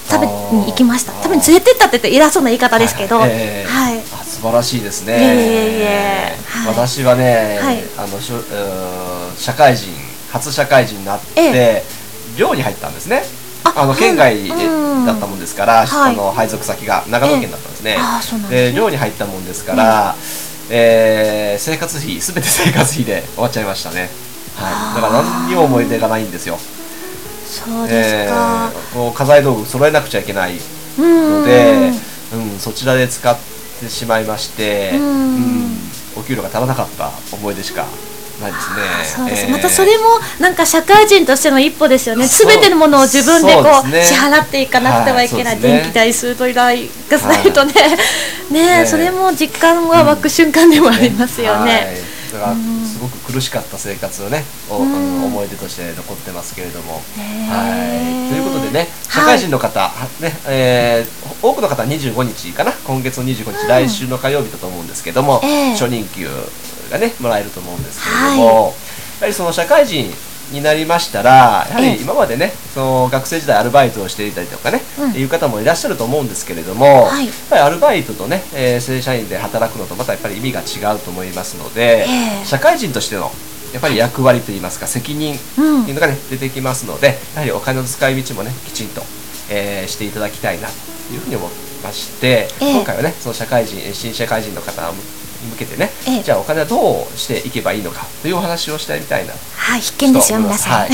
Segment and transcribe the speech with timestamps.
[0.10, 5.14] 食べに行きました、あー多分連れてったって言って偉そうな言い方ですけど、はいいはええあ素晴らしいですね。
[5.14, 6.68] いえいえはい。
[6.68, 7.84] 私はね、はい。
[7.98, 8.40] あのしょ
[9.38, 9.92] 社会人
[10.32, 11.84] 初社会人になって、え
[12.38, 13.24] 寮に入ったんですね。
[13.64, 14.00] ああのはい。
[14.00, 14.48] 県外
[15.06, 16.14] だったもんですから、はい。
[16.14, 17.98] あの配属先が長野県だったんですね。
[18.50, 20.16] で寮に入ったもんですから、
[20.70, 24.10] えー生活費すべて生活費で終わっちゃいましたね。
[24.56, 25.02] はい。
[25.02, 26.58] だから何にも思い出がないんですよ。
[27.66, 30.58] そうですか、えーこう家財道具揃えなくちゃいけない
[30.98, 31.92] うんので、
[32.34, 33.38] うん、そちらで使っ
[33.80, 35.02] てしまいまして、うん。
[35.02, 35.06] う
[35.38, 35.80] ん
[36.18, 37.86] お給料が足らなかった思い出しか
[38.42, 38.82] ないですね。
[39.02, 39.52] あそうです、えー。
[39.52, 40.04] またそれも
[40.40, 44.04] なんか社会人としての一歩ですよねすべてのものを自分でこうね。
[44.04, 47.74] 支払っていかなくてはいけない、はい電気代水道代ガス代とね、
[48.52, 51.80] ねねそれも実感は湧く瞬間でもありますよね、はい。
[52.34, 52.79] だからすごく
[53.32, 56.94] 苦しかった生活をね、おあのうん思い出として残ってますけれども。
[56.94, 57.00] は
[58.28, 59.36] い、ということでね、社はい。
[59.36, 63.68] 会人の方、はねえー多くの方は25日かな、今月の25日、うん。
[63.68, 65.72] 来週の火曜日だと思うんですけども、ええ。
[65.72, 66.28] 初任給
[66.92, 68.76] がね、もらえると思うんですけれども、
[69.20, 70.12] やはりその社会人
[70.52, 71.96] になりましたら、やはええ。
[71.96, 75.12] り今までね、その学生時代アルバイトをしていたりとかね、うん。
[75.14, 77.26] いう方もいらっしゃると思うんですけれども、はい。
[77.28, 82.46] やっぱりアルバイトとね、えー正社員で働くのとまたやっぱり意味が違うと思いますので、ええ。
[82.46, 83.32] 社会人としての
[83.74, 85.82] やっぱり役割といいますか責任うん。
[85.84, 89.02] っていうのがね出てきますのでやはりお金の使い道もねきちんと、
[89.50, 90.74] えーしていただきたいなと
[91.14, 91.50] いうふうに思い
[91.84, 92.74] まして、ええ。
[92.74, 94.98] 今回はねその社会人新社会人の方に
[95.48, 96.24] 向けてね、ええ。
[96.24, 99.34] じゃあお金はどうしていけばいいのかというお話をしてみたいな。
[99.56, 100.90] はい必見ですよ皆さん、はい。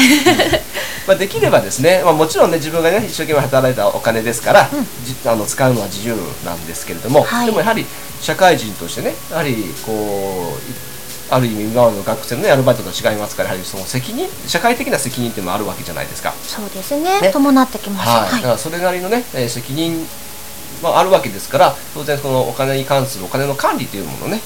[1.07, 4.83] まあ、できればですね、まあ、もちろんね自分がね一生懸命働いたお金ですから、うん。
[5.06, 7.45] じあの使うのは自由なんですけれども、はい。
[7.47, 7.86] でもやはり
[8.21, 10.95] 社会人としてねやはりこうい
[11.30, 16.33] ある意味今の学生の、ね、アルバイトと違いますからやはりその責任社会的な責任っていうのもあるわけじゃないですか。
[16.44, 17.21] そうですね。
[17.21, 17.31] ね。
[17.31, 18.07] 伴ってきます。
[18.07, 20.06] はい、だからそれなりのね、えー責任
[20.85, 24.39] はあるわけですから当然そのお金に関するお金の管理というものをね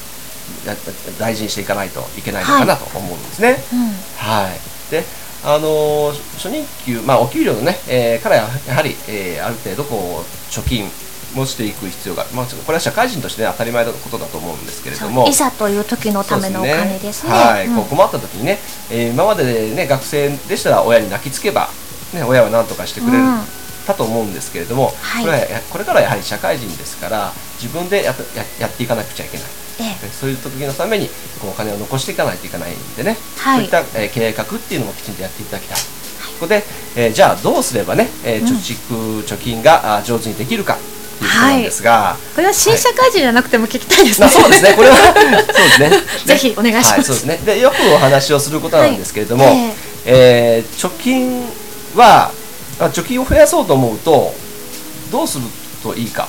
[0.65, 0.75] や
[1.19, 3.57] 大事にしていかないといけないのかなと思うんですね。
[3.71, 3.80] うん。
[4.18, 5.03] はい、で
[5.44, 10.89] あの初任給、まあ、お給料のね、えーからややはり、えーある程度こう貯金
[11.36, 15.27] もしていく必要が、まあ、これは社会人として、ね、当たり前のことだと思うんですけれども。
[15.27, 17.31] いざという時のためのお金ですね。
[17.31, 17.75] はい、うん。
[17.75, 18.57] こう困った時にね、
[18.91, 21.69] えー今までね学生でしたら親に泣きつけば、
[22.13, 23.59] ね、親は何とかしてくれる、うん
[23.89, 25.25] たと思うんですけれども、はい。
[25.25, 29.47] これこれからはやはり社会人ですから自分でやっややっていかなくちゃいけない。
[29.81, 30.06] ええ。
[30.07, 31.07] でそういう時のために
[31.41, 33.56] こうお金を残していかないといけないんでね、はい。
[33.57, 35.77] そういった、えー計画っていうのもきちんとやっていただきたい。
[35.77, 35.83] こ
[36.41, 36.63] こで、
[36.95, 38.47] えーじゃあどうすればね、えーうん。
[38.47, 44.27] 貯蓄、貯金があ上手にできるかっていうことなんですが、これは新社会人じゃなくても聞きたいですね。
[44.27, 45.91] まあ、そうですね、これは そうですね。
[46.25, 46.91] ぜひお願いします。
[46.94, 47.39] はい、そうですね。
[47.45, 49.56] で、よくお話をすることなんですけれども、はい。
[50.06, 50.63] ええ。
[50.77, 51.44] ー貯金
[51.95, 52.38] は、あ
[52.88, 54.34] 貯金を増やそうと思うと、
[55.12, 55.46] どうする
[55.84, 56.28] といいか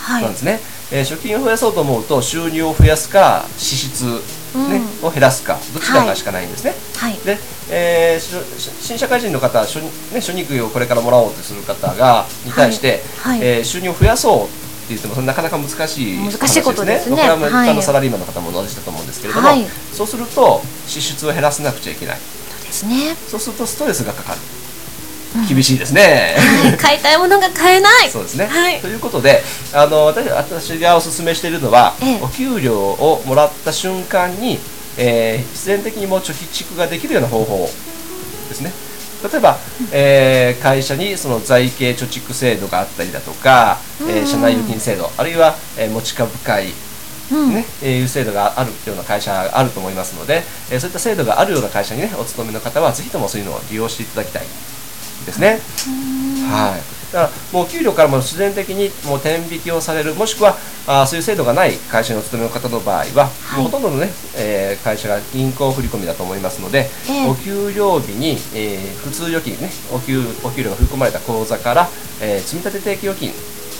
[0.00, 0.60] はいなんですね。
[0.90, 4.04] えー貯金を増やそうと思うと、収入を増やすか、支出、
[4.70, 6.74] ねを減らすか、どちらかしかないんですね。
[6.96, 7.18] はい。
[7.24, 7.38] で、
[7.70, 14.50] えー新社会人の方、初,、ね、初任給をこれからもらおうとする方がに対して、はいはいえー収入を増やそうって
[14.90, 22.16] 言っても、なかなか難しい難しいことですねこれはのサラリーマンの方も同じだと思うんですけれども、はいそうすると支出を減らさなくちゃいけない。
[22.16, 23.14] そうですね。
[23.28, 24.38] そうするとストレスがかかる。
[25.48, 26.36] 厳しいですね。
[26.38, 28.10] は い買いたいものが買えない。
[28.10, 29.42] そうですね、はいということで
[29.72, 34.58] あの私私がお勧めしているのは、ええお給料をもらった瞬間に、
[34.96, 37.70] えー必然的にもう貯蓄ができるような方法
[38.48, 38.72] ですね
[39.30, 39.58] 例えば、
[39.92, 43.78] えー会社にその財形貯蓄制度があったりだとか、
[44.08, 46.72] えー社内預金制度あるいは、えー持ち株会
[47.30, 47.54] うん。
[47.54, 54.42] ね、えーいう制度があるような会社があると思いますので、えーそういった制度があるような会社にねお勤めの方はぜひともそういうのを利用していただきたい
[55.28, 55.60] ですね。
[56.50, 57.12] はい。
[57.12, 71.88] だからもう給料からも自然的にもう天引きをされるもしくはあーそういう制度がない会社にお勤めの方の場合は、はいほとんどのね、えー会社が銀行振込だと思いますので、ええお給料日に、えー普通預金ねお給お給料が振り込まれた口座から、
[72.20, 73.32] えー積立定期預金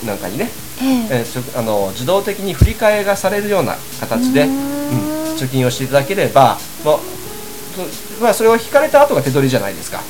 [0.06, 0.48] なんかにね
[0.80, 6.98] えええーちょあの自動的に振り替えがされるような形で、うんん貯金をしていただければ、まあ
[7.76, 10.06] そまあ、それを引かれた後が手取りじゃないですかはい。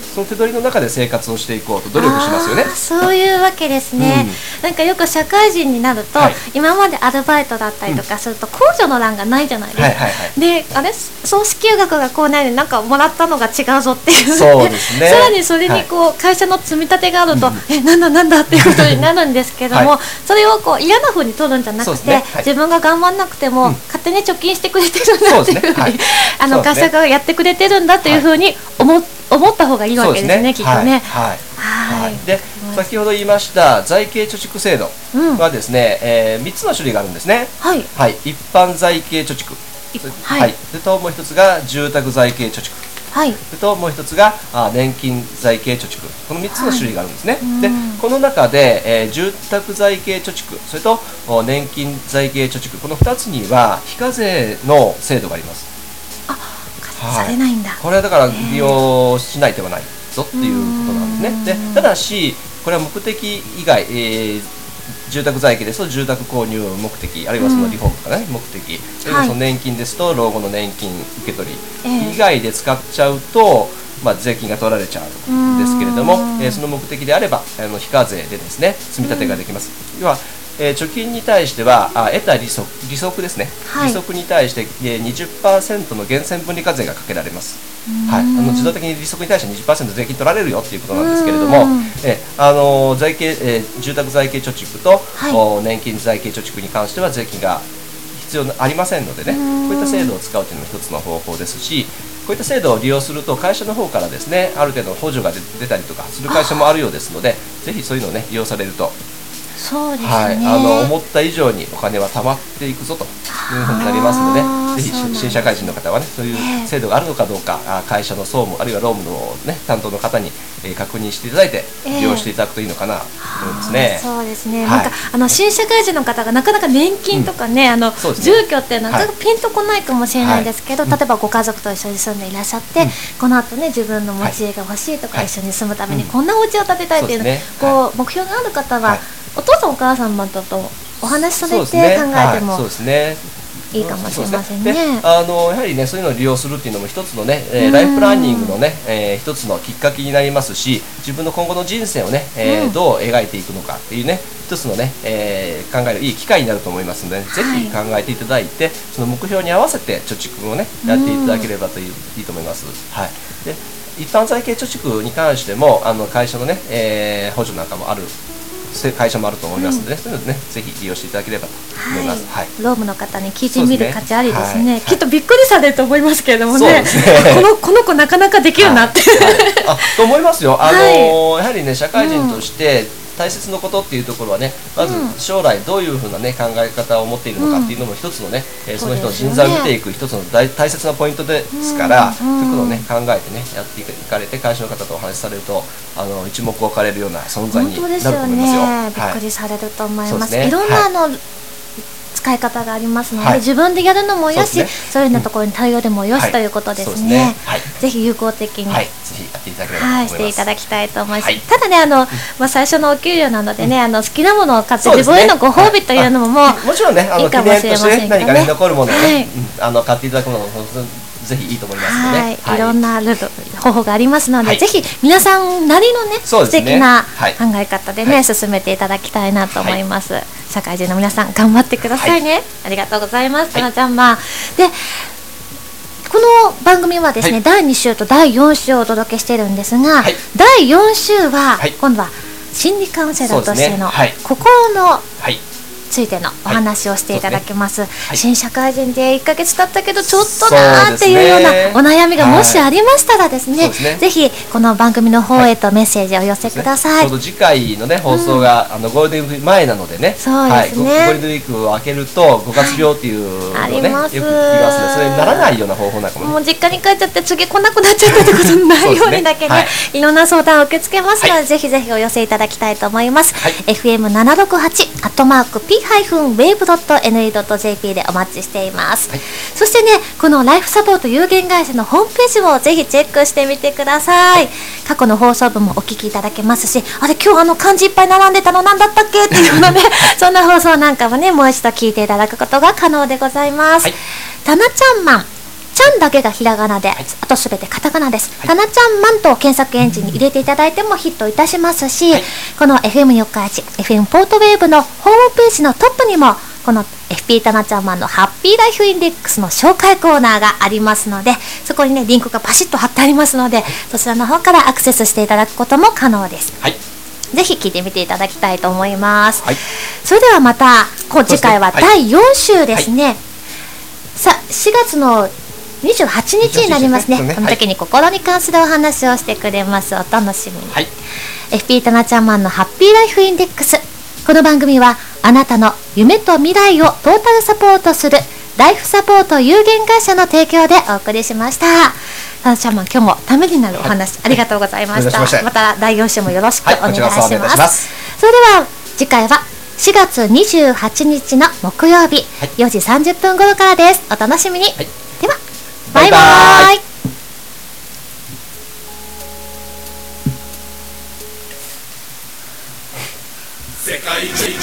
[0.00, 2.64] その手取りの中で生活をしていこうと努力しますよね。
[2.64, 4.26] そういうわけですね、
[4.62, 6.34] なんかよく社会人になると、はい。
[6.54, 10.40] 今までアルバイトだったりとかすると控除の欄がないじゃないですか、はいはいはい。
[10.40, 10.92] であれ？
[10.92, 14.34] 総支給額がこうないでなんかもらったのが違うぞっていう。
[14.34, 15.08] そうですね。
[15.10, 19.98] さらにそれにこう、会社の積み立てがあると、うんえなんだなんだっていうことになるんですけども、はい。
[20.26, 22.14] それをこう嫌な風に取るんじゃなくて、ね。
[22.14, 22.24] はい。
[22.38, 23.76] 自分が頑張んなくても、うん。
[23.86, 25.82] 勝手に貯金してくれてるんだっていうふうに、そうね。
[25.82, 25.98] はい。
[26.38, 29.02] あの会社がやってくれてるんだというふうに思,、
[29.34, 31.00] 思った方がいいわけですねきっとね。
[31.00, 32.26] はい。
[32.26, 32.38] で
[32.74, 35.38] 先ほど言いました財形貯蓄制度うん。
[35.38, 37.48] はですね、え3つの種類があるんですね。
[37.60, 37.82] はい。
[37.96, 38.12] はい。
[38.24, 39.54] 一般財形貯蓄。
[40.24, 40.40] はい。
[40.40, 42.82] はい、ともう一つが住宅財形貯蓄。
[43.12, 43.32] はい。
[43.32, 46.28] それともう一つがあ年金財形貯蓄。
[46.28, 47.60] この3つの種類があるんですね、はい。
[47.60, 47.98] でうん。
[48.00, 50.98] この中で、えー住宅財形貯蓄それと
[51.28, 52.80] お年金財形貯蓄。
[52.80, 55.66] この2つには非課税の制度があります。
[55.66, 55.71] あ
[57.10, 59.82] されないんだ、これはだから利用しない手はない
[60.14, 61.54] ぞっていうことなんですね。
[61.56, 61.74] うん。
[61.74, 62.34] でただし
[62.64, 64.42] これは目的以外、えー
[65.10, 68.80] 住宅財形ですと住宅購入目的あるいはそのリフォームとかね、目的。
[68.98, 70.90] それその年金ですと老後の年金
[71.22, 71.54] 受け取り、
[71.84, 73.68] ええ以外で使っちゃうと、
[74.02, 76.42] まあ、税金が取られちゃうんですけれどもう、ん。
[76.42, 79.70] えーその目的であればあの非課税でですね積み立てができます、
[80.00, 80.16] 要は、
[80.58, 83.88] えー貯金に対してはあ得た利息利息ですね、はい。
[83.88, 87.58] 利息に対して、えー、20%の源泉分離課税がかけられます。
[88.08, 95.32] はい、あの自動的に利息に対して20%税金取られるよっていうことなんですけれどもうん、えあの財形えー住宅財形貯蓄と、はい。
[95.34, 97.60] お年金財形貯蓄に関しては税金が
[98.20, 99.68] 必要なありませんのでね、うん。
[99.68, 101.84] こういった制度を使うというのも一つの方法ですし、
[102.26, 107.34] こういった制度を利用すると会社の方からですねある程度補助が出出たりとかする会社もあるようですので、
[107.64, 108.92] ぜひそういうのをね利用されると、
[109.62, 116.64] そうですね、はい、あの思った以上にお金は貯まっていくぞというふうになりますのあーで、ぜひ新社会人の方はねそういええ。
[116.64, 120.28] う制度があるのかどうか、あ会社の総務あるいは労務のね担当の方に、
[120.64, 122.00] えー確認していただいてええ。
[122.00, 123.04] 利用していただくといいのかなと
[123.42, 124.00] 思いますね。
[124.02, 124.82] あーそうですね、はい。
[124.82, 128.36] なんかあの新社会人の方がなかなか年金とかね、あのそうですね。
[128.42, 130.90] 住居ってなかなかピンとこないかもしれないですけど、はい。
[130.92, 132.88] 例えばご家族と一緒に住んでいらっしゃって、うん。
[133.20, 135.26] この後ね自分の持ち家が欲しいとか、はい。
[135.26, 136.08] 一緒に住むためにうん。
[136.08, 138.98] こんなお家を建てたいっていうねこう目標がある方は、はい
[139.36, 140.60] お父さんお母様とと
[141.02, 143.16] お話しされて考えてもはいそうですね。
[143.72, 144.74] いいかもしれませんね。
[144.74, 147.72] そうですであのやはりねそういうのを利用するっていうのも一つのね、えうん。
[147.72, 152.72] ーライフプランニングのね、えー一つのきっかけになりますし自分の今後の人生をね、えーうん。
[152.74, 162.66] どう描いていくのかっていうね一つのね、えー考えるいい機会になると思いますので、ぜひ考えていただいてその目標に合わせて貯蓄をねやっていただければといういいと思います。
[162.92, 163.10] はい。
[163.46, 163.54] で
[163.98, 168.02] 一般財形貯蓄に関してもあの会社のね、えー補助なんかもある
[168.82, 171.52] せ会社もあると思いますので、そういうのねぜひ利用していただければと
[171.88, 172.26] 思います。
[172.28, 172.46] はい。
[172.60, 174.82] ロームの方に聞いてみる価値ありですね。
[174.84, 176.84] きっとびっくりされると思いますけれどもね。
[177.34, 179.00] このこの子なかなかできるなって、
[179.66, 182.86] あと思いますよ、あのやはりね、社会人として
[183.22, 185.08] 大切なことっていうところはね、まずうん。
[185.18, 192.14] 将来どういうふうな、ね、考え方を持っているのかっていうのも一つのね、えーその人の人材を見ていく一つの大大切なポイントですから、うん。
[192.14, 195.62] そういうことをね、考えてね、やっていかれて、会社の方とお話しされると、
[195.96, 198.66] あの一目置かれるような存在本になると思いますよ。
[198.66, 199.12] ねびっはい。
[199.14, 200.48] くりされると思います、ね。
[200.48, 200.88] いろんな、
[202.22, 203.38] 使い方がありますので、はい。
[203.40, 205.08] 自分でやるのもよしそう,、ね。
[205.08, 207.10] いうようなところに対応でもよし、はいということですそうですね。
[207.10, 207.60] ねはい。
[207.80, 210.08] ぜひ有効的に、はい、ぜひやっていただければとはい。
[210.08, 211.24] していただきたいと思います。
[211.24, 211.40] はい。
[211.40, 212.06] ただね、あの、
[212.38, 216.66] まあ、最初のお給料なのでね、あの、好きなものを買って、自分へのご褒美というのももう、はい。
[216.66, 218.18] もちろんね、あの記いいかもしれませんけどね。
[218.18, 219.22] ね何かね残るものをね、はい。
[219.24, 220.46] うんあの買っていただくのも
[221.24, 224.58] ぜひいいと思いますので、はい、い、ろんなルール方法がありますので、はい。
[224.58, 226.18] ぜひ皆さんなりのねね。
[226.50, 227.34] 敵なはい。
[227.34, 228.24] 考え方でね、はい。
[228.24, 230.14] 進めていただきたいなと思います、
[230.50, 233.62] 社会人の皆さん頑張ってくださいね、ありがとうございます、はい。
[233.62, 234.18] なちゃんま
[234.56, 234.68] で
[236.12, 237.42] この番組はですね、はい。
[237.42, 240.14] 第2週と第4週をお届けしているんですが、はい。
[240.36, 241.72] 第4週は、はい。
[241.72, 242.10] 今度は
[242.52, 243.84] 心理カウンセラーとしてのそうですね。
[243.84, 244.14] はい。
[244.22, 245.00] 心のは
[245.30, 245.38] い、
[245.92, 260.50] ついてのお話をしていただきます,、い新社会人で1ヶ月経ったけどちょっとなーっていうようなお悩みがもしありましたらですね,、そうですねぜひこの番組の方へとメッセージをお寄せください、ちょうど次回のね放送が、あのゴールデンウィーク前なのでね、そうですね。
[260.52, 264.16] はい、ゴゴールデンウィークを明けると五月病っていうのをね、あります。
[264.16, 264.90] よく聞きますね。
[264.94, 266.26] それにならないような方法なんかも。
[266.26, 269.98] ねもう実家に帰っちゃって次来なくなっちゃったってことにないようにだけねはい。
[269.98, 271.46] いろんな相談を受け付けますので、はい。
[271.46, 273.52] ぜひぜひお寄せいただきたいと思います、はい。
[273.74, 279.20] FM768 アットマーク P-wave.ne.jp でお待ちしています、はい。
[279.54, 284.48] そしてねこのライフサポート有限会社のホームページもぜひチェックしてみてください、
[284.86, 289.24] 過去の放送分もお聞きいただけますしあれ今日あの漢字いっぱい並んでたの何だったっけ？
[289.24, 289.80] っていうのね
[290.18, 293.94] そんな放送なんかもねもう一度聞いていただくことが可能でございます、はい。
[294.44, 295.26] タナちゃんマン
[295.74, 298.30] ちゃんだけがひらがなで、あとすべてカタカナです。
[298.46, 302.22] タナちゃんマンと検索エンジンに入れていただいてもヒットいたしますし、はい
[302.58, 311.32] この FM 四日市、FM ポートウェーブのホームページのトップにも、この FP タナちゃんマンのハッピーライフインデックスの紹介コーナーがありますので、
[311.64, 316.52] そこにね、リンクがパシッと貼ってありますので、そちらの方からアクセスしていただくことも可能です。
[316.60, 316.76] はい、
[317.34, 319.42] ぜひ聞いてみていただきたいと思います。
[319.42, 319.56] はい
[320.04, 320.86] それではまた、
[321.26, 323.16] 次回はそうですね第4週ですね。
[324.14, 325.28] さあ、4月の
[325.82, 327.16] 28日になりますね。
[327.16, 329.94] 28日ですねこの時に心に関するお話をしてくれます。
[329.94, 330.72] お楽しみに。
[330.72, 330.86] はい、
[331.50, 333.78] FP タナちゃんマンのハッピーライフインデックス。
[334.26, 338.18] この番組はあなたの夢と未来をトータルサポートする
[338.56, 341.66] ライフサポート有限会社の提供でお送りしました。
[342.44, 345.26] タナちゃんマン今日もためになるお話、ありがとうございました。
[345.26, 347.64] しまた第4週もよろしくおはい願いしこちらこそお願いいたしま。
[347.64, 349.42] ますすそれでは次回は
[349.78, 352.24] 4月28日の木曜日、
[352.56, 354.02] 4時30分頃からです。
[354.12, 354.66] お楽しみに。
[355.92, 356.80] バイバイ。
[363.84, 364.56] 世界一